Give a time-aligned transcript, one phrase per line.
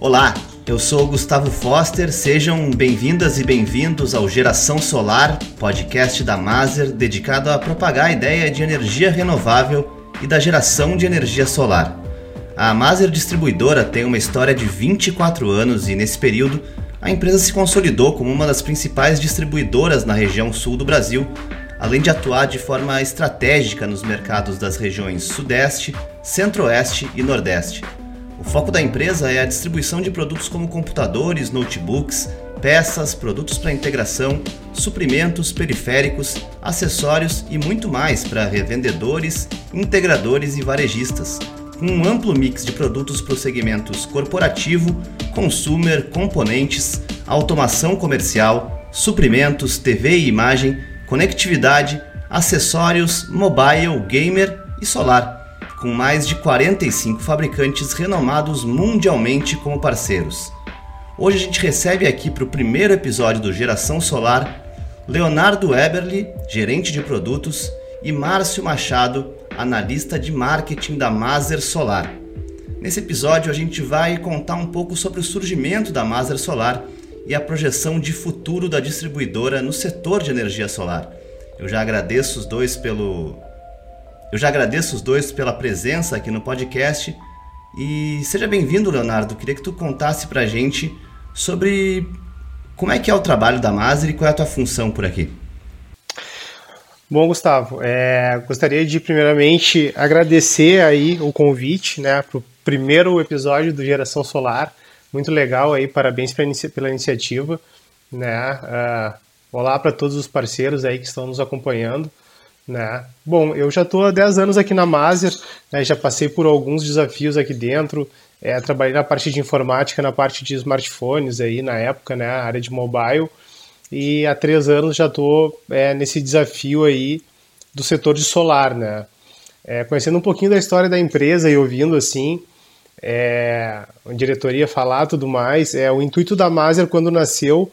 [0.00, 0.32] Olá,
[0.66, 7.50] eu sou Gustavo Foster, sejam bem-vindas e bem-vindos ao Geração Solar, podcast da Maser dedicado
[7.50, 12.00] a propagar a ideia de energia renovável e da geração de energia solar.
[12.56, 16.62] A Maser Distribuidora tem uma história de 24 anos e, nesse período,
[16.98, 21.28] a empresa se consolidou como uma das principais distribuidoras na região sul do Brasil,
[21.78, 27.82] além de atuar de forma estratégica nos mercados das regiões Sudeste, Centro-Oeste e Nordeste.
[28.40, 32.30] O foco da empresa é a distribuição de produtos como computadores, notebooks,
[32.62, 34.40] peças, produtos para integração,
[34.72, 41.38] suprimentos, periféricos, acessórios e muito mais para revendedores, integradores e varejistas,
[41.78, 44.96] com um amplo mix de produtos para os segmentos corporativo,
[45.34, 55.39] consumer, componentes, automação comercial, suprimentos, TV e imagem, conectividade, acessórios, mobile, gamer e solar
[55.80, 60.52] com mais de 45 fabricantes renomados mundialmente como parceiros.
[61.18, 64.66] Hoje a gente recebe aqui para o primeiro episódio do Geração Solar
[65.08, 67.72] Leonardo Eberly, gerente de produtos,
[68.02, 72.12] e Márcio Machado, analista de marketing da Maser Solar.
[72.80, 76.84] Nesse episódio a gente vai contar um pouco sobre o surgimento da Maser Solar
[77.26, 81.10] e a projeção de futuro da distribuidora no setor de energia solar.
[81.58, 83.36] Eu já agradeço os dois pelo
[84.32, 87.16] eu já agradeço os dois pela presença aqui no podcast
[87.76, 89.34] e seja bem-vindo, Leonardo.
[89.34, 90.96] Queria que tu contasse pra gente
[91.34, 92.06] sobre
[92.76, 95.04] como é que é o trabalho da Maser e qual é a tua função por
[95.04, 95.30] aqui.
[97.10, 103.72] Bom, Gustavo, é, gostaria de primeiramente agradecer aí o convite, né, para o primeiro episódio
[103.72, 104.72] do Geração Solar.
[105.12, 107.60] Muito legal aí, parabéns pela iniciativa,
[108.12, 108.60] né?
[108.62, 109.14] Uh,
[109.50, 112.08] olá para todos os parceiros aí que estão nos acompanhando.
[112.70, 113.04] Né?
[113.26, 115.32] Bom, eu já estou há 10 anos aqui na Maser,
[115.72, 115.84] né?
[115.84, 118.08] já passei por alguns desafios aqui dentro,
[118.40, 122.26] é, trabalhei na parte de informática, na parte de smartphones aí na época, né?
[122.26, 123.28] a área de mobile,
[123.90, 127.20] e há três anos já estou é, nesse desafio aí
[127.74, 129.04] do setor de solar, né?
[129.64, 132.40] É, conhecendo um pouquinho da história da empresa e ouvindo assim,
[133.02, 137.70] é, a diretoria falar tudo mais, é, o intuito da Maser quando nasceu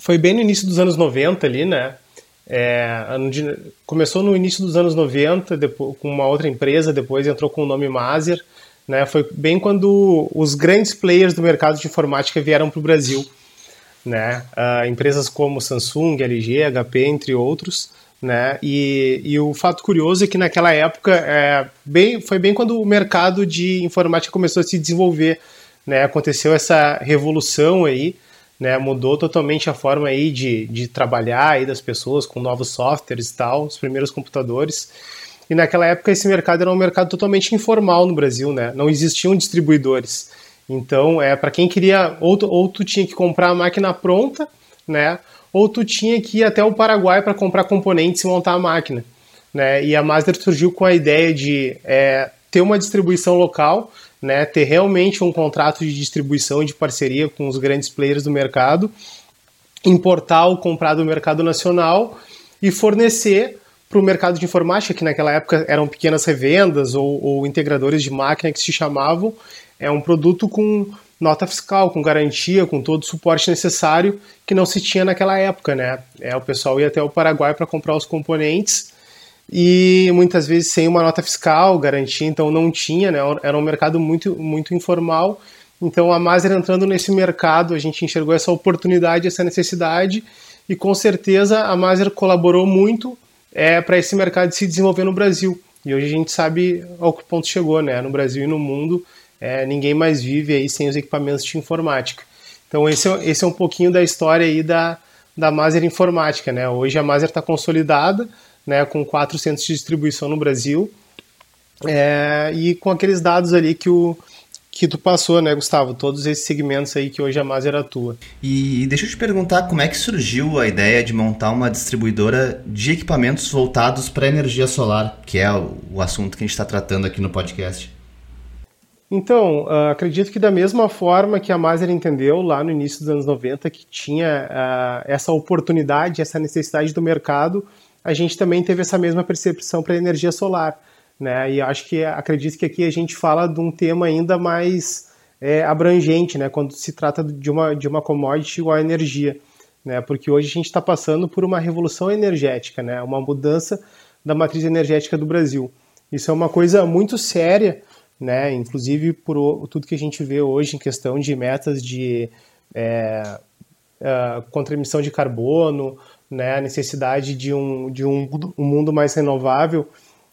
[0.00, 1.94] foi bem no início dos anos 90 ali, né?
[2.46, 3.06] É,
[3.86, 7.66] começou no início dos anos 90, depois, com uma outra empresa, depois entrou com o
[7.66, 8.42] nome Maser.
[8.86, 13.24] Né, foi bem quando os grandes players do mercado de informática vieram para o Brasil.
[14.04, 17.90] Né, uh, empresas como Samsung, LG, HP, entre outros.
[18.20, 22.80] Né, e, e o fato curioso é que naquela época é, bem, foi bem quando
[22.80, 25.38] o mercado de informática começou a se desenvolver.
[25.86, 28.16] Né, aconteceu essa revolução aí
[28.58, 33.30] né, mudou totalmente a forma aí de, de trabalhar aí das pessoas com novos softwares
[33.30, 34.90] e tal, os primeiros computadores.
[35.50, 38.72] E naquela época esse mercado era um mercado totalmente informal no Brasil, né?
[38.74, 40.30] Não existiam distribuidores.
[40.68, 44.48] Então, é para quem queria ou tu, ou tu tinha que comprar a máquina pronta,
[44.86, 45.18] né?
[45.52, 49.04] Ou tu tinha que ir até o Paraguai para comprar componentes e montar a máquina,
[49.52, 49.84] né?
[49.84, 53.92] E a Mazda surgiu com a ideia de é, ter uma distribuição local,
[54.22, 58.30] né, ter realmente um contrato de distribuição e de parceria com os grandes players do
[58.30, 58.88] mercado,
[59.84, 62.16] importar ou comprar do mercado nacional
[62.62, 67.46] e fornecer para o mercado de informática, que naquela época eram pequenas revendas ou, ou,
[67.46, 69.34] integradores de máquina que se chamavam,
[69.78, 70.90] é um produto com
[71.20, 75.74] nota fiscal, com garantia, com todo o suporte necessário que não se tinha naquela época,
[75.74, 75.98] né?
[76.20, 78.91] É, o pessoal ia até o Paraguai para comprar os componentes
[79.54, 83.18] e muitas vezes sem uma nota fiscal, garantia, então não tinha, né?
[83.42, 85.38] Era um mercado muito, muito informal.
[85.80, 90.24] Então a Maser entrando nesse mercado, a gente enxergou essa oportunidade, essa necessidade,
[90.66, 93.18] e com certeza a Maser colaborou muito
[93.52, 95.60] é, para esse mercado se desenvolver no Brasil.
[95.84, 98.00] E hoje a gente sabe ao que ponto chegou, né?
[98.00, 99.04] No Brasil e no mundo,
[99.38, 102.22] é, ninguém mais vive aí sem os equipamentos de informática.
[102.68, 104.96] Então esse é, esse é um pouquinho da história aí da,
[105.36, 106.66] da Maser Informática, né?
[106.70, 108.26] Hoje a Maser está consolidada,
[108.66, 110.90] né, com quatro centros de distribuição no Brasil,
[111.86, 114.16] é, e com aqueles dados ali que o
[114.72, 115.92] que tu passou, né, Gustavo?
[115.92, 118.16] Todos esses segmentos aí que hoje a Maser atua.
[118.42, 122.62] E, deixa eu te perguntar como é que surgiu a ideia de montar uma distribuidora
[122.66, 126.64] de equipamentos voltados para energia solar, que é o, o assunto que a gente está
[126.64, 127.92] tratando aqui no podcast.
[129.10, 133.10] Então, uh, acredito que da mesma forma que a Maser entendeu lá no início dos
[133.10, 137.62] anos 90 que tinha uh, essa oportunidade, essa necessidade do mercado,
[138.04, 140.80] a gente também teve essa mesma percepção para a energia solar.
[141.18, 141.52] Né?
[141.52, 145.10] E acho que acredito que aqui a gente fala de um tema ainda mais
[145.40, 146.48] é, abrangente, né?
[146.48, 149.38] quando se trata de uma, de uma commodity igual a energia.
[149.84, 150.00] Né?
[150.00, 153.00] Porque hoje a gente está passando por uma revolução energética, né?
[153.02, 153.80] uma mudança
[154.24, 155.70] da matriz energética do Brasil.
[156.10, 157.82] Isso é uma coisa muito séria,
[158.20, 158.52] né?
[158.52, 162.28] Inclusive por tudo que a gente vê hoje em questão de metas de
[162.74, 163.40] é,
[164.00, 165.98] uh, contra emissão de carbono,
[166.32, 166.56] né?
[166.56, 169.88] A necessidade de um, de um, um mundo mais renovável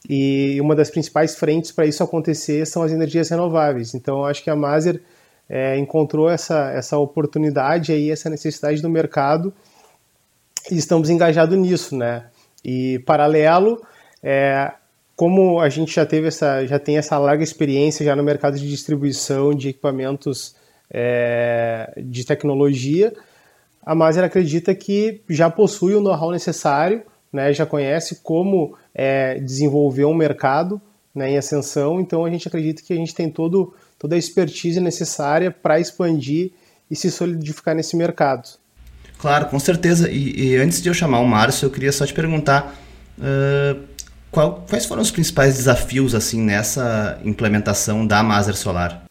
[0.08, 3.94] e uma das principais frentes para isso acontecer são as energias renováveis.
[3.94, 5.02] Então, acho que a Maser
[5.50, 9.54] é, encontrou essa, essa oportunidade aí, essa necessidade do mercado
[10.72, 12.26] e estamos engajados nisso, né?
[12.64, 13.82] E paralelo,
[14.24, 14.72] é,
[15.16, 18.70] como a gente já teve essa, já tem essa larga experiência já no mercado de
[18.70, 20.56] distribuição de equipamentos
[20.90, 23.14] é, de tecnologia,
[23.86, 30.06] a Maser acredita que já possui o know-how necessário, né, já conhece como é, desenvolver
[30.06, 30.82] um mercado
[31.14, 34.80] né, em ascensão, então a gente acredita que a gente tem todo, toda a expertise
[34.80, 36.52] necessária para expandir
[36.90, 38.50] e se solidificar nesse mercado.
[39.20, 40.10] Claro, com certeza.
[40.10, 42.74] E, e, antes de eu chamar o Márcio, eu queria só te perguntar
[43.18, 43.84] uh,
[44.32, 49.04] qual, quais foram os principais desafios assim nessa implementação da Maser Solar?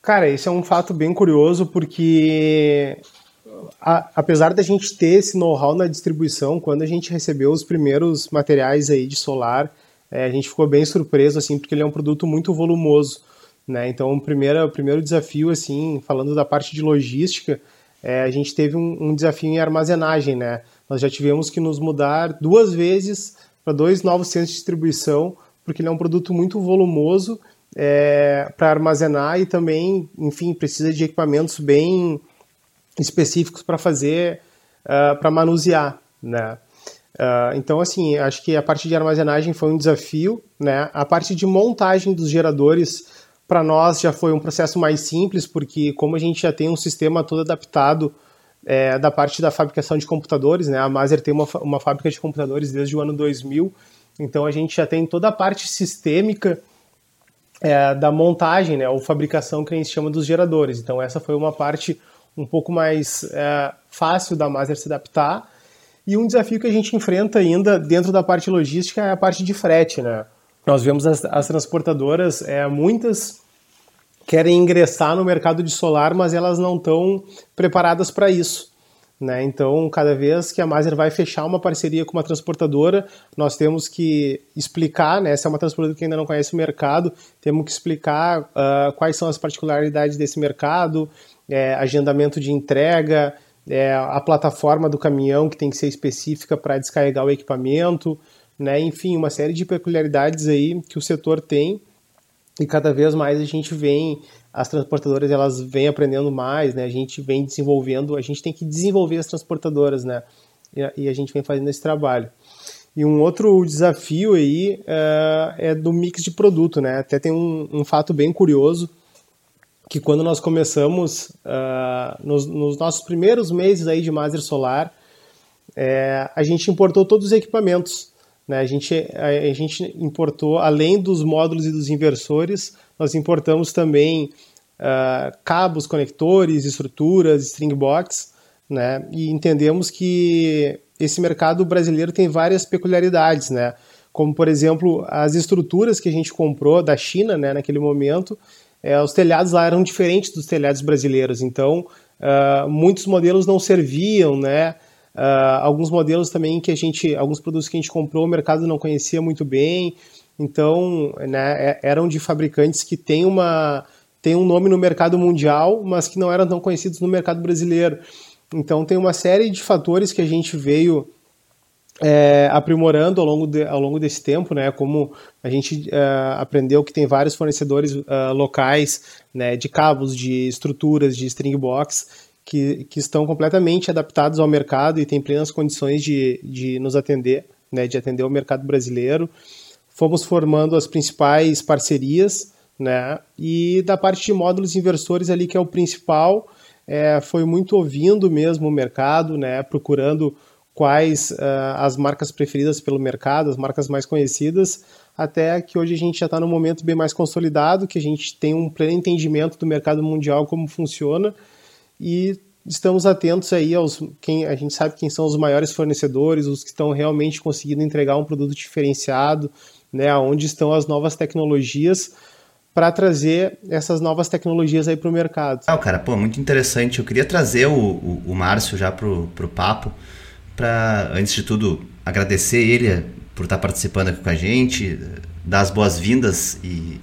[0.00, 2.96] Cara, esse é um fato bem curioso porque
[3.80, 8.28] a, apesar da gente ter esse know-how na distribuição, quando a gente recebeu os primeiros
[8.30, 9.74] materiais aí de solar,
[10.10, 13.20] é, a gente ficou bem surpreso assim porque ele é um produto muito volumoso,
[13.66, 13.88] né?
[13.88, 17.60] Então, o primeiro, o primeiro desafio assim, falando da parte de logística,
[18.02, 20.62] é, a gente teve um, um desafio em armazenagem, né?
[20.88, 25.82] Nós já tivemos que nos mudar duas vezes para dois novos centros de distribuição, porque
[25.82, 27.38] ele é um produto muito volumoso
[27.76, 32.20] é, para armazenar e também, enfim, precisa de equipamentos bem
[33.00, 34.40] específicos para fazer,
[34.84, 36.58] uh, para manusear, né?
[37.14, 40.88] Uh, então, assim, acho que a parte de armazenagem foi um desafio, né?
[40.92, 45.92] A parte de montagem dos geradores, para nós já foi um processo mais simples, porque
[45.94, 48.14] como a gente já tem um sistema todo adaptado
[48.64, 50.78] é, da parte da fabricação de computadores, né?
[50.78, 53.72] A Maser tem uma, uma fábrica de computadores desde o ano 2000,
[54.18, 56.60] então a gente já tem toda a parte sistêmica
[57.60, 58.88] é, da montagem, né?
[58.88, 60.78] Ou fabricação que a gente chama dos geradores.
[60.78, 62.00] Então essa foi uma parte
[62.40, 65.48] um pouco mais é, fácil da Maser se adaptar.
[66.06, 69.44] E um desafio que a gente enfrenta ainda dentro da parte logística é a parte
[69.44, 70.24] de frete, né?
[70.66, 73.40] Nós vemos as, as transportadoras, é, muitas
[74.26, 77.22] querem ingressar no mercado de solar, mas elas não estão
[77.56, 78.70] preparadas para isso.
[79.20, 79.42] Né?
[79.42, 83.86] Então, cada vez que a Maser vai fechar uma parceria com uma transportadora, nós temos
[83.86, 85.36] que explicar, né?
[85.36, 89.16] se é uma transportadora que ainda não conhece o mercado, temos que explicar uh, quais
[89.16, 91.06] são as particularidades desse mercado,
[91.50, 93.34] é, agendamento de entrega,
[93.68, 98.18] é, a plataforma do caminhão que tem que ser específica para descarregar o equipamento,
[98.58, 98.80] né?
[98.80, 101.80] enfim, uma série de peculiaridades aí que o setor tem
[102.58, 104.20] e cada vez mais a gente vem
[104.52, 106.84] as transportadoras elas vêm aprendendo mais, né?
[106.84, 110.22] A gente vem desenvolvendo, a gente tem que desenvolver as transportadoras, né?
[110.96, 112.28] E, a gente vem fazendo esse trabalho.
[112.96, 116.98] E um outro desafio aí uh, é do mix de produto, né?
[116.98, 118.90] Até tem um, um fato bem curioso
[119.90, 124.94] que quando nós começamos uh, nos, nos, nossos primeiros meses aí de Master Solar,
[125.76, 128.10] é, a gente importou todos os equipamentos
[128.50, 128.58] né?
[128.58, 134.32] A, gente, a, a, gente importou, além dos módulos e dos inversores, nós importamos também
[134.80, 138.32] uh, cabos, conectores, estruturas, string box,
[138.68, 139.06] né?
[139.12, 143.74] e entendemos que esse mercado brasileiro tem várias peculiaridades, né?
[144.12, 148.36] como, por exemplo, as estruturas que a gente comprou da China né, naquele momento,
[148.82, 151.86] é, os telhados lá eram diferentes dos telhados brasileiros, então
[152.20, 154.74] uh, muitos modelos não serviam, né?
[155.14, 158.66] Uh, alguns modelos também que a gente, alguns produtos que a gente comprou, o mercado
[158.66, 159.94] não conhecia muito bem,
[160.38, 163.84] então né, é, eram de fabricantes que têm uma
[164.22, 167.98] tem um nome no mercado mundial, mas que não eram tão conhecidos no mercado brasileiro.
[168.54, 171.08] Então tem uma série de fatores que a gente veio
[172.02, 174.70] é, aprimorando ao longo, de, ao longo desse tempo, né?
[174.72, 179.56] Como a gente uh, aprendeu que tem vários fornecedores uh, locais, né?
[179.56, 185.06] De cabos, de estruturas, de string box que, que estão completamente adaptados ao mercado e
[185.06, 189.30] têm plenas condições de, de nos atender, né, de atender o mercado brasileiro.
[189.88, 195.60] Fomos formando as principais parcerias, né, e da parte de módulos inversores ali, que é
[195.60, 196.48] o principal,
[196.88, 200.34] é, foi muito ouvindo mesmo o mercado, né, procurando
[200.80, 204.82] quais uh, as marcas preferidas pelo mercado, as marcas mais conhecidas,
[205.14, 208.34] até que hoje a gente já está num momento bem mais consolidado, que a gente
[208.38, 211.34] tem um pleno entendimento do mercado mundial, como funciona,
[212.00, 216.64] e estamos atentos aí aos quem a gente sabe quem são os maiores fornecedores, os
[216.64, 219.50] que estão realmente conseguindo entregar um produto diferenciado,
[219.92, 222.12] né, aonde estão as novas tecnologias
[222.72, 225.60] para trazer essas novas tecnologias aí para o mercado.
[225.66, 227.00] Ah, cara, pô, muito interessante.
[227.00, 229.92] Eu queria trazer o, o, o Márcio já para o papo,
[230.60, 234.98] para, antes de tudo, agradecer ele por estar participando aqui com a gente,
[235.42, 237.00] dar as boas-vindas e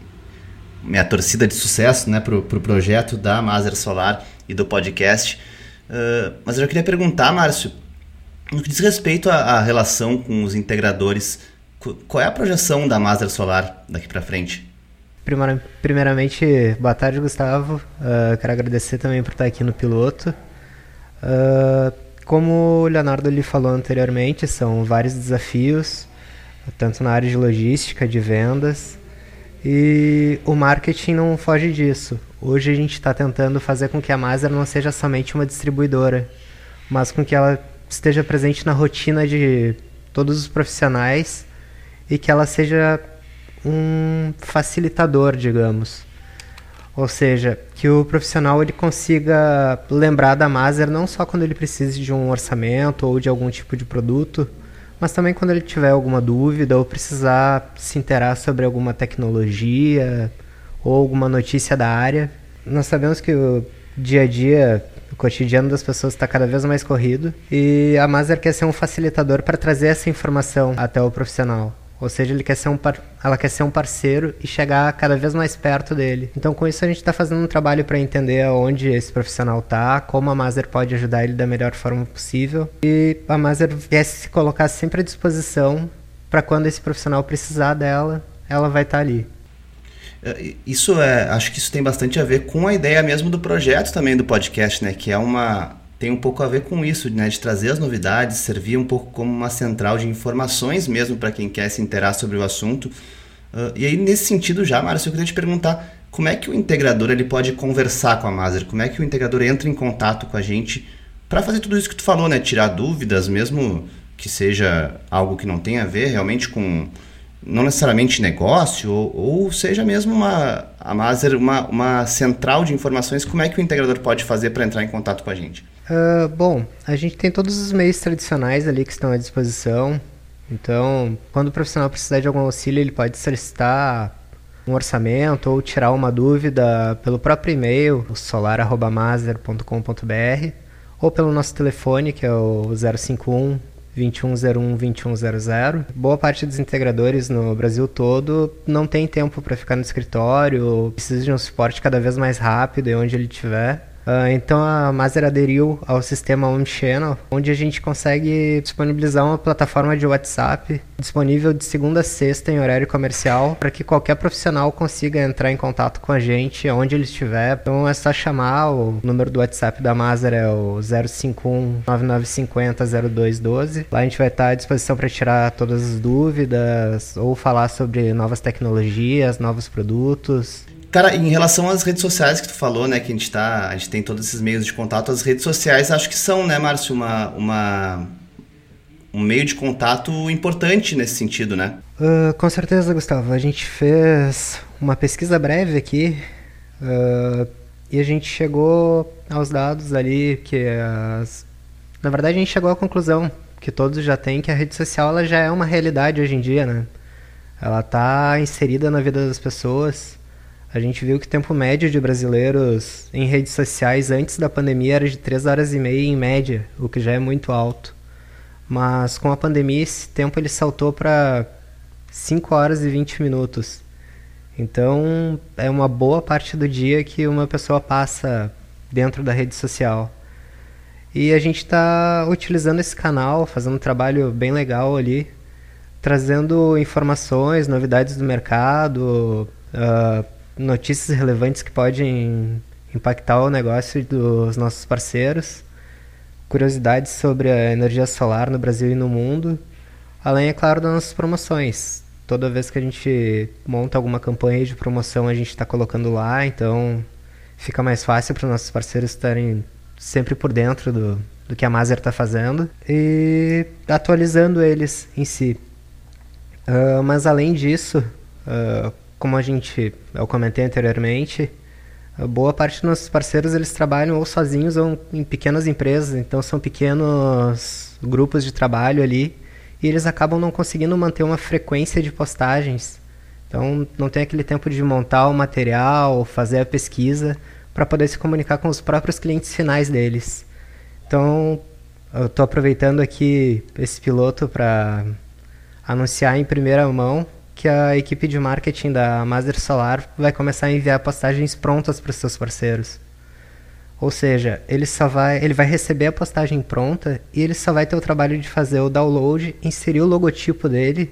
[0.84, 5.40] minha torcida de sucesso né, para o pro projeto da Maser Solar e do podcast.
[5.90, 7.72] Uh, mas eu já queria perguntar, Márcio,
[8.52, 11.40] no que diz respeito à, à relação com os integradores,
[12.08, 14.72] qual é a projeção da Maser Solar daqui para frente?
[15.82, 17.82] Primeiramente, boa tarde, Gustavo.
[18.00, 20.30] Uh, quero agradecer também por estar aqui no piloto.
[21.24, 26.06] Uh, como o Leonardo lhe falou anteriormente, são vários desafios,
[26.78, 29.00] tanto na área de logística, de vendas,
[29.64, 32.20] e o marketing não foge disso.
[32.42, 36.30] Hoje a gente está tentando fazer com que a Maser não seja somente uma distribuidora,
[36.90, 37.58] mas com que ela
[37.90, 39.74] esteja presente na rotina de
[40.12, 41.46] todos os profissionais
[42.10, 43.00] e que ela seja
[43.66, 46.06] um facilitador, digamos.
[46.98, 52.02] Ou seja, que o profissional ele consiga lembrar da Maser não só quando ele precise
[52.02, 54.50] de um orçamento ou de algum tipo de produto,
[55.00, 60.32] mas também quando ele tiver alguma dúvida ou precisar se interar sobre alguma tecnologia
[60.84, 62.32] ou alguma notícia da área.
[62.66, 63.64] Nós sabemos que o
[63.96, 68.40] dia a dia, o cotidiano das pessoas está cada vez mais corrido e a Maser
[68.40, 71.76] quer ser um facilitador para trazer essa informação até o profissional.
[72.00, 73.00] Ou seja, ele quer ser um par...
[73.24, 76.32] ela quer ser um parceiro e chegar cada vez mais perto dele.
[76.38, 80.00] Então, com isso, a gente está fazendo um trabalho para entender onde esse profissional está,
[80.00, 82.70] como a Maser pode ajudar ele da melhor forma possível.
[82.84, 85.90] E a Maser quer se colocar sempre à disposição
[86.30, 89.26] para quando esse profissional precisar dela, ela vai estar tá ali.
[90.22, 93.40] É, isso é, acho que isso tem bastante a ver com a ideia mesmo do
[93.40, 94.94] projeto também do podcast, né?
[94.94, 98.38] Que é uma tem um pouco a ver com isso, né, de trazer as novidades,
[98.38, 102.38] servir um pouco como uma central de informações mesmo para quem quer se interar sobre
[102.38, 102.86] o assunto.
[103.54, 106.54] Uh, e aí, nesse sentido já, Márcio, eu queria te perguntar como é que o
[106.54, 108.66] integrador ele pode conversar com a Maser?
[108.66, 110.88] Como é que o integrador entra em contato com a gente
[111.28, 112.40] para fazer tudo isso que tu falou, né?
[112.40, 116.88] Tirar dúvidas, mesmo que seja algo que não tenha a ver realmente com
[117.46, 123.24] não necessariamente negócio, ou, ou, seja mesmo uma, a Maser, uma, uma central de informações,
[123.24, 125.64] como é que o integrador pode fazer para entrar em contato com a gente?
[125.90, 130.00] Uh, bom, a gente tem todos os meios tradicionais ali que estão à disposição.
[130.52, 134.14] Então, quando o profissional precisar de algum auxílio, ele pode solicitar
[134.68, 140.52] um orçamento ou tirar uma dúvida pelo próprio e-mail, solar.maser.com.br,
[141.00, 143.60] ou pelo nosso telefone, que é o 051
[143.96, 145.86] 2101 2100.
[145.96, 151.24] Boa parte dos integradores no Brasil todo não tem tempo para ficar no escritório, precisa
[151.24, 153.97] de um suporte cada vez mais rápido e onde ele estiver.
[154.08, 159.98] Uh, então a Maser aderiu ao sistema Omnichannel, onde a gente consegue disponibilizar uma plataforma
[159.98, 165.22] de WhatsApp disponível de segunda a sexta em horário comercial para que qualquer profissional consiga
[165.22, 167.60] entrar em contato com a gente onde ele estiver.
[167.62, 173.88] Então é só chamar, o número do WhatsApp da Maser é o 051 9950 0212.
[173.92, 178.14] Lá a gente vai estar à disposição para tirar todas as dúvidas ou falar sobre
[178.14, 180.66] novas tecnologias, novos produtos.
[180.92, 183.74] Cara, em relação às redes sociais que tu falou, né, que a gente tá, a
[183.74, 186.96] gente tem todos esses meios de contato, as redes sociais acho que são, né, Márcio,
[186.96, 188.08] uma, uma
[189.14, 191.78] um meio de contato importante nesse sentido, né?
[192.00, 193.34] Uh, com certeza, Gustavo.
[193.34, 196.16] A gente fez uma pesquisa breve aqui
[196.82, 197.48] uh,
[197.92, 200.68] e a gente chegou aos dados ali que
[201.22, 201.46] as...
[202.02, 205.10] na verdade a gente chegou à conclusão que todos já têm que a rede social
[205.10, 206.86] ela já é uma realidade hoje em dia, né?
[207.60, 210.17] Ela está inserida na vida das pessoas
[210.74, 214.96] a gente viu que o tempo médio de brasileiros em redes sociais antes da pandemia
[214.96, 217.96] era de 3 horas e meia em média, o que já é muito alto.
[218.68, 221.48] Mas com a pandemia esse tempo ele saltou para
[222.12, 223.82] 5 horas e 20 minutos.
[224.60, 228.52] Então é uma boa parte do dia que uma pessoa passa
[228.92, 230.12] dentro da rede social.
[231.16, 235.28] E a gente está utilizando esse canal, fazendo um trabalho bem legal ali,
[236.02, 242.62] trazendo informações, novidades do mercado, uh, notícias relevantes que podem
[242.94, 245.64] impactar o negócio dos nossos parceiros,
[246.50, 249.60] curiosidades sobre a energia solar no Brasil e no mundo,
[250.24, 252.04] além, é claro, das nossas promoções.
[252.26, 256.46] Toda vez que a gente monta alguma campanha de promoção, a gente está colocando lá,
[256.46, 257.04] então
[257.56, 259.64] fica mais fácil para os nossos parceiros estarem
[259.98, 265.58] sempre por dentro do, do que a Maser está fazendo e atualizando eles em si.
[266.68, 268.04] Uh, mas além disso,
[268.46, 271.50] uh, como a gente, eu comentei anteriormente,
[272.28, 276.60] boa parte dos nossos parceiros eles trabalham ou sozinhos ou em pequenas empresas, então são
[276.60, 279.36] pequenos grupos de trabalho ali
[279.82, 283.00] e eles acabam não conseguindo manter uma frequência de postagens.
[283.48, 287.38] Então não tem aquele tempo de montar o material, fazer a pesquisa
[287.74, 290.46] para poder se comunicar com os próprios clientes finais deles.
[291.06, 291.60] Então
[292.14, 295.06] eu estou aproveitando aqui esse piloto para
[295.88, 297.26] anunciar em primeira mão
[297.58, 302.14] que a equipe de marketing da Master Solar vai começar a enviar postagens prontas para
[302.14, 303.00] seus parceiros.
[304.00, 307.88] Ou seja, ele só vai, ele vai receber a postagem pronta e ele só vai
[307.88, 311.12] ter o trabalho de fazer o download, inserir o logotipo dele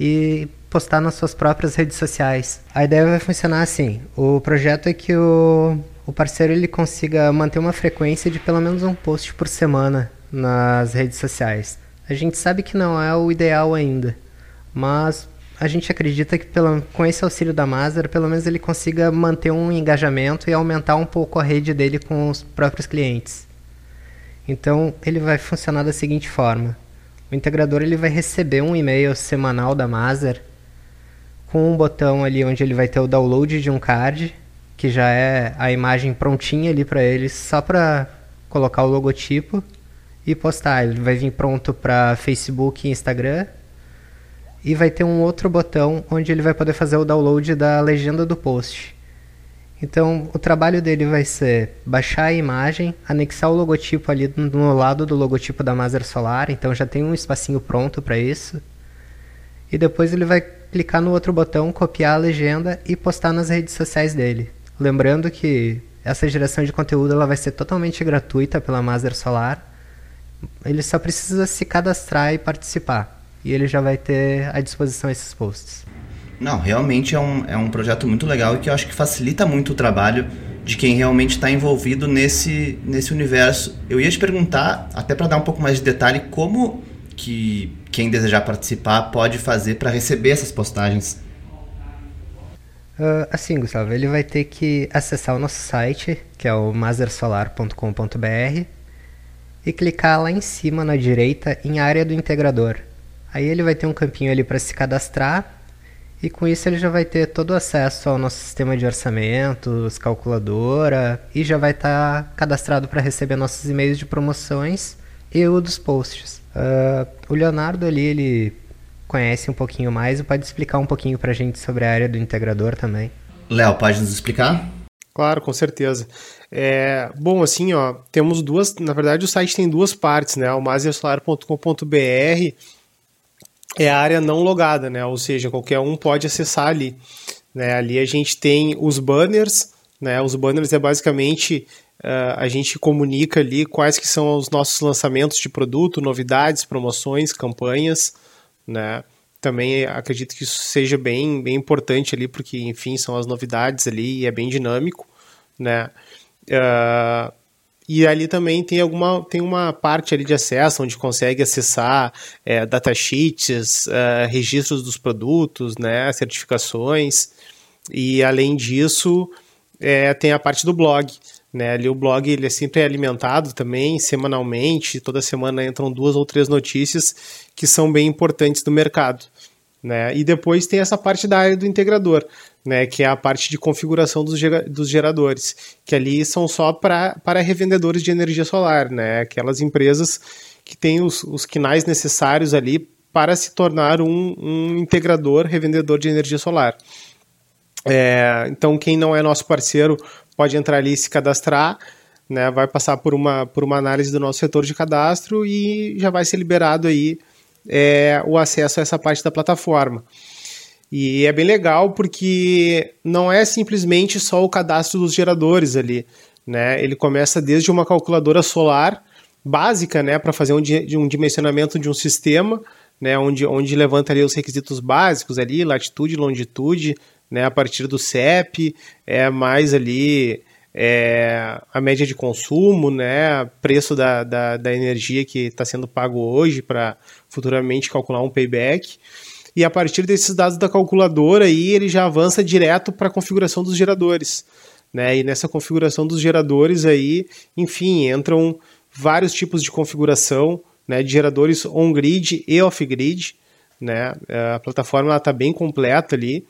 [0.00, 2.62] e postar nas suas próprias redes sociais.
[2.74, 7.58] A ideia vai funcionar assim: o projeto é que o, o parceiro ele consiga manter
[7.58, 11.78] uma frequência de pelo menos um post por semana nas redes sociais.
[12.08, 14.16] A gente sabe que não é o ideal ainda,
[14.72, 15.28] mas
[15.60, 19.50] a gente acredita que pelo, com esse auxílio da Mazar, pelo menos ele consiga manter
[19.50, 23.46] um engajamento e aumentar um pouco a rede dele com os próprios clientes.
[24.46, 26.76] Então ele vai funcionar da seguinte forma:
[27.30, 30.36] o integrador ele vai receber um e-mail semanal da Mazar
[31.48, 34.34] com um botão ali onde ele vai ter o download de um card,
[34.76, 38.06] que já é a imagem prontinha ali para ele, só para
[38.48, 39.64] colocar o logotipo
[40.26, 40.84] e postar.
[40.84, 43.46] Ele vai vir pronto para Facebook e Instagram
[44.64, 48.26] e vai ter um outro botão onde ele vai poder fazer o download da legenda
[48.26, 48.96] do post.
[49.80, 55.06] Então, o trabalho dele vai ser baixar a imagem, anexar o logotipo ali no lado
[55.06, 58.60] do logotipo da Maser Solar, então já tem um espacinho pronto para isso.
[59.70, 63.74] E depois ele vai clicar no outro botão, copiar a legenda e postar nas redes
[63.74, 64.50] sociais dele.
[64.80, 69.64] Lembrando que essa geração de conteúdo ela vai ser totalmente gratuita pela Maser Solar.
[70.64, 73.17] Ele só precisa se cadastrar e participar
[73.48, 75.86] e ele já vai ter à disposição esses posts.
[76.38, 79.46] Não, realmente é um, é um projeto muito legal e que eu acho que facilita
[79.46, 80.26] muito o trabalho
[80.64, 83.74] de quem realmente está envolvido nesse, nesse universo.
[83.88, 86.84] Eu ia te perguntar, até para dar um pouco mais de detalhe, como
[87.16, 91.18] que quem desejar participar pode fazer para receber essas postagens.
[92.98, 98.64] Uh, assim, Gustavo, ele vai ter que acessar o nosso site, que é o masersolar.com.br,
[99.64, 102.76] e clicar lá em cima na direita em área do integrador.
[103.32, 105.58] Aí ele vai ter um campinho ali para se cadastrar
[106.22, 109.98] e com isso ele já vai ter todo o acesso ao nosso sistema de orçamentos,
[109.98, 114.96] calculadora e já vai estar tá cadastrado para receber nossos e-mails de promoções
[115.32, 116.42] e o dos posts.
[116.56, 118.52] Uh, o Leonardo ali ele
[119.06, 122.08] conhece um pouquinho mais e pode explicar um pouquinho para a gente sobre a área
[122.08, 123.12] do integrador também.
[123.48, 124.68] Léo, pode nos explicar?
[125.14, 126.06] Claro, com certeza.
[126.50, 128.74] É, bom, assim, ó, temos duas.
[128.76, 130.52] Na verdade, o site tem duas partes, né?
[130.52, 132.54] O masersolar.com.br
[133.76, 135.04] é a área não logada, né?
[135.04, 136.96] Ou seja, qualquer um pode acessar ali.
[137.54, 137.74] Né?
[137.74, 140.20] Ali a gente tem os banners, né?
[140.22, 141.66] Os banners é basicamente
[142.04, 147.32] uh, a gente comunica ali quais que são os nossos lançamentos de produto, novidades, promoções,
[147.32, 148.14] campanhas,
[148.66, 149.04] né?
[149.40, 154.20] Também acredito que isso seja bem, bem importante ali, porque, enfim, são as novidades ali
[154.20, 155.06] e é bem dinâmico,
[155.56, 155.90] né?
[156.50, 157.32] Uh,
[157.88, 162.12] e ali também tem alguma tem uma parte ali de acesso onde consegue acessar
[162.44, 167.30] é, datasheets, é, registros dos produtos, né, certificações.
[167.90, 169.30] E além disso,
[169.80, 171.10] é, tem a parte do blog.
[171.50, 176.26] Né, ali o blog ele é sempre alimentado também semanalmente, toda semana entram duas ou
[176.26, 179.24] três notícias que são bem importantes do mercado.
[179.82, 180.14] Né?
[180.14, 182.22] E depois tem essa parte da área do integrador,
[182.64, 187.16] né, que é a parte de configuração dos, dos geradores, que ali são só pra,
[187.24, 190.20] para revendedores de energia solar, né, aquelas empresas
[190.64, 196.08] que têm os, os quinais necessários ali para se tornar um, um integrador revendedor de
[196.08, 196.76] energia solar.
[197.84, 199.96] É, então, quem não é nosso parceiro
[200.36, 201.78] pode entrar ali e se cadastrar,
[202.28, 206.10] né, vai passar por uma, por uma análise do nosso setor de cadastro e já
[206.10, 207.18] vai ser liberado aí
[207.66, 210.04] é, o acesso a essa parte da plataforma.
[210.90, 216.06] E é bem legal porque não é simplesmente só o cadastro dos geradores ali,
[216.46, 216.82] né?
[216.82, 219.04] Ele começa desde uma calculadora solar
[219.44, 220.62] básica, né, para fazer um,
[220.98, 222.60] um dimensionamento de um sistema,
[223.00, 226.94] né, onde, onde levanta ali os requisitos básicos ali, latitude, longitude,
[227.30, 228.74] né, a partir do CEP,
[229.06, 230.42] é mais ali
[230.74, 236.18] é, a média de consumo, né, preço da, da, da energia que está sendo pago
[236.20, 236.96] hoje para
[237.28, 238.98] futuramente calcular um payback.
[239.58, 243.64] E a partir desses dados da calculadora, aí, ele já avança direto para a configuração
[243.64, 244.44] dos geradores.
[244.94, 245.18] Né?
[245.18, 248.56] E nessa configuração dos geradores, aí, enfim, entram
[248.88, 253.34] vários tipos de configuração né, de geradores on-grid e off-grid.
[253.80, 254.12] Né?
[254.54, 256.46] A plataforma está bem completa ali.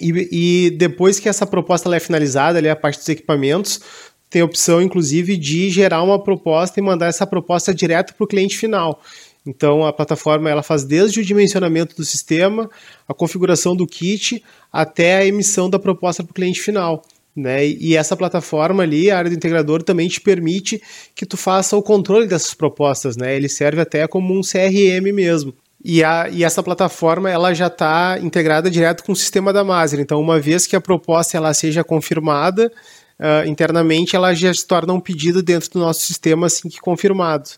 [0.00, 3.80] E, e, depois que essa proposta é finalizada, ali, a parte dos equipamentos,
[4.28, 8.26] tem a opção, inclusive, de gerar uma proposta e mandar essa proposta direto para o
[8.26, 9.00] cliente final.
[9.46, 12.70] Então a plataforma ela faz desde o dimensionamento do sistema,
[13.08, 17.02] a configuração do kit, até a emissão da proposta para o cliente final.
[17.34, 17.66] Né?
[17.66, 20.82] E essa plataforma ali, a área do integrador, também te permite
[21.14, 23.16] que tu faça o controle dessas propostas.
[23.16, 23.34] Né?
[23.34, 25.54] Ele serve até como um CRM mesmo.
[25.84, 29.98] E, a, e essa plataforma ela já está integrada direto com o sistema da Maser.
[29.98, 32.70] Então, uma vez que a proposta ela seja confirmada,
[33.18, 37.50] uh, internamente ela já se torna um pedido dentro do nosso sistema assim que confirmado.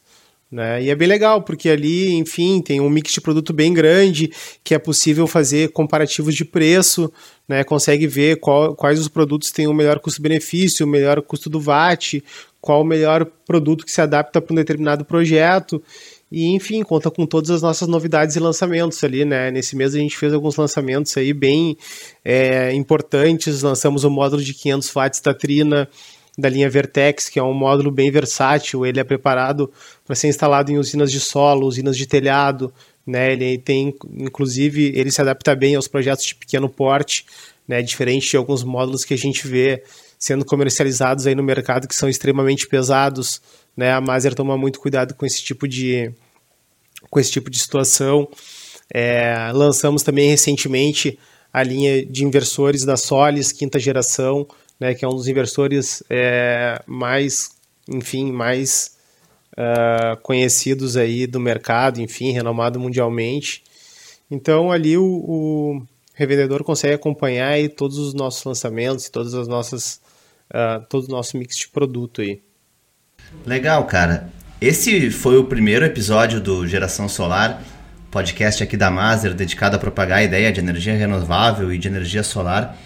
[0.54, 0.84] Né?
[0.84, 4.30] E é bem legal, porque ali, enfim, tem um mix de produto bem grande,
[4.62, 7.12] que é possível fazer comparativos de preço,
[7.48, 7.64] né?
[7.64, 12.22] consegue ver qual, quais os produtos têm o melhor custo-benefício, o melhor custo do VAT,
[12.60, 15.82] qual o melhor produto que se adapta para um determinado projeto.
[16.30, 19.50] E, enfim, conta com todas as nossas novidades e lançamentos ali, né?
[19.50, 21.76] Nesse mês a gente fez alguns lançamentos aí bem
[22.24, 23.62] é, importantes.
[23.62, 25.88] Lançamos o módulo de 500 watts da Trina,
[26.36, 29.70] da linha Vertex, que é um módulo bem versátil, ele é preparado
[30.04, 32.72] para ser instalado em usinas de solo, usinas de telhado,
[33.06, 33.32] né?
[33.32, 37.24] Ele tem, inclusive, ele se adapta bem aos projetos de pequeno porte,
[37.68, 37.82] né?
[37.82, 39.82] Diferente de alguns módulos que a gente vê
[40.18, 43.40] sendo comercializados aí no mercado que são extremamente pesados,
[43.76, 43.92] né?
[43.92, 46.12] A Maser toma muito cuidado com esse tipo de
[47.10, 48.28] com esse tipo de situação.
[48.92, 51.18] É, lançamos também recentemente
[51.52, 54.46] a linha de inversores da Solis, quinta geração,
[54.78, 57.50] né, que é um dos inversores é, mais,
[57.88, 58.96] enfim, mais
[59.52, 63.62] uh, conhecidos aí do mercado, enfim, renomado mundialmente.
[64.30, 65.82] Então ali o, o
[66.14, 70.00] revendedor consegue acompanhar aí todos os nossos lançamentos, todas as nossas,
[70.50, 72.42] uh, todo o nosso mix de produto aí.
[73.46, 74.30] Legal, cara.
[74.60, 77.62] Esse foi o primeiro episódio do Geração Solar,
[78.10, 82.22] podcast aqui da Maser dedicado a propagar a ideia de energia renovável e de energia
[82.22, 82.78] solar.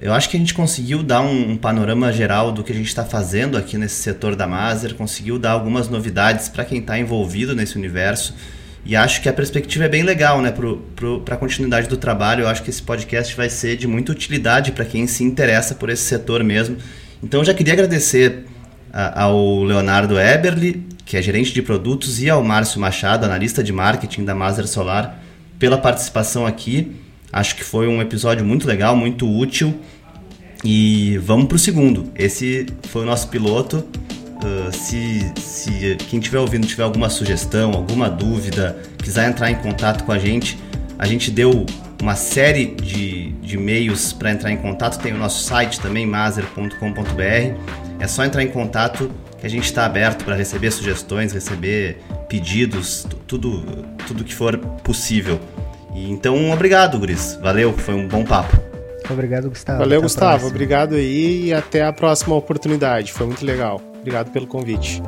[0.00, 2.86] Eu acho que a gente conseguiu dar um, um panorama geral do que a gente
[2.86, 7.56] está fazendo aqui nesse setor da Maser, conseguiu dar algumas novidades para quem está envolvido
[7.56, 8.34] nesse universo.
[8.86, 10.52] E acho que a perspectiva é bem legal, né?
[11.24, 14.72] Para a continuidade do trabalho, eu acho que esse podcast vai ser de muita utilidade
[14.72, 16.76] para quem se interessa por esse setor mesmo.
[17.22, 18.44] Então eu já queria agradecer
[18.92, 23.72] a, ao Leonardo Eberle, que é gerente de produtos, e ao Márcio Machado, analista de
[23.72, 25.18] marketing da Maser Solar,
[25.58, 26.94] pela participação aqui.
[27.34, 29.74] Acho que foi um episódio muito legal, muito útil.
[30.62, 32.12] E vamos para o segundo.
[32.14, 33.78] Esse foi o nosso piloto.
[33.78, 40.04] Uh, se, se quem estiver ouvindo tiver alguma sugestão, alguma dúvida, quiser entrar em contato
[40.04, 40.56] com a gente,
[40.96, 41.66] a gente deu
[42.00, 45.02] uma série de, de meios para entrar em contato.
[45.02, 47.58] Tem o nosso site também, maser.com.br.
[47.98, 53.04] É só entrar em contato que a gente está aberto para receber sugestões, receber pedidos,
[53.26, 55.40] tudo, tudo que for possível.
[55.94, 57.38] E, então, obrigado, Guris.
[57.40, 58.56] Valeu, foi um bom papo.
[59.08, 59.78] Obrigado, Gustavo.
[59.78, 60.46] Valeu, Gustavo.
[60.46, 63.12] Obrigado aí e até a próxima oportunidade.
[63.12, 63.80] Foi muito legal.
[64.00, 65.02] Obrigado pelo convite.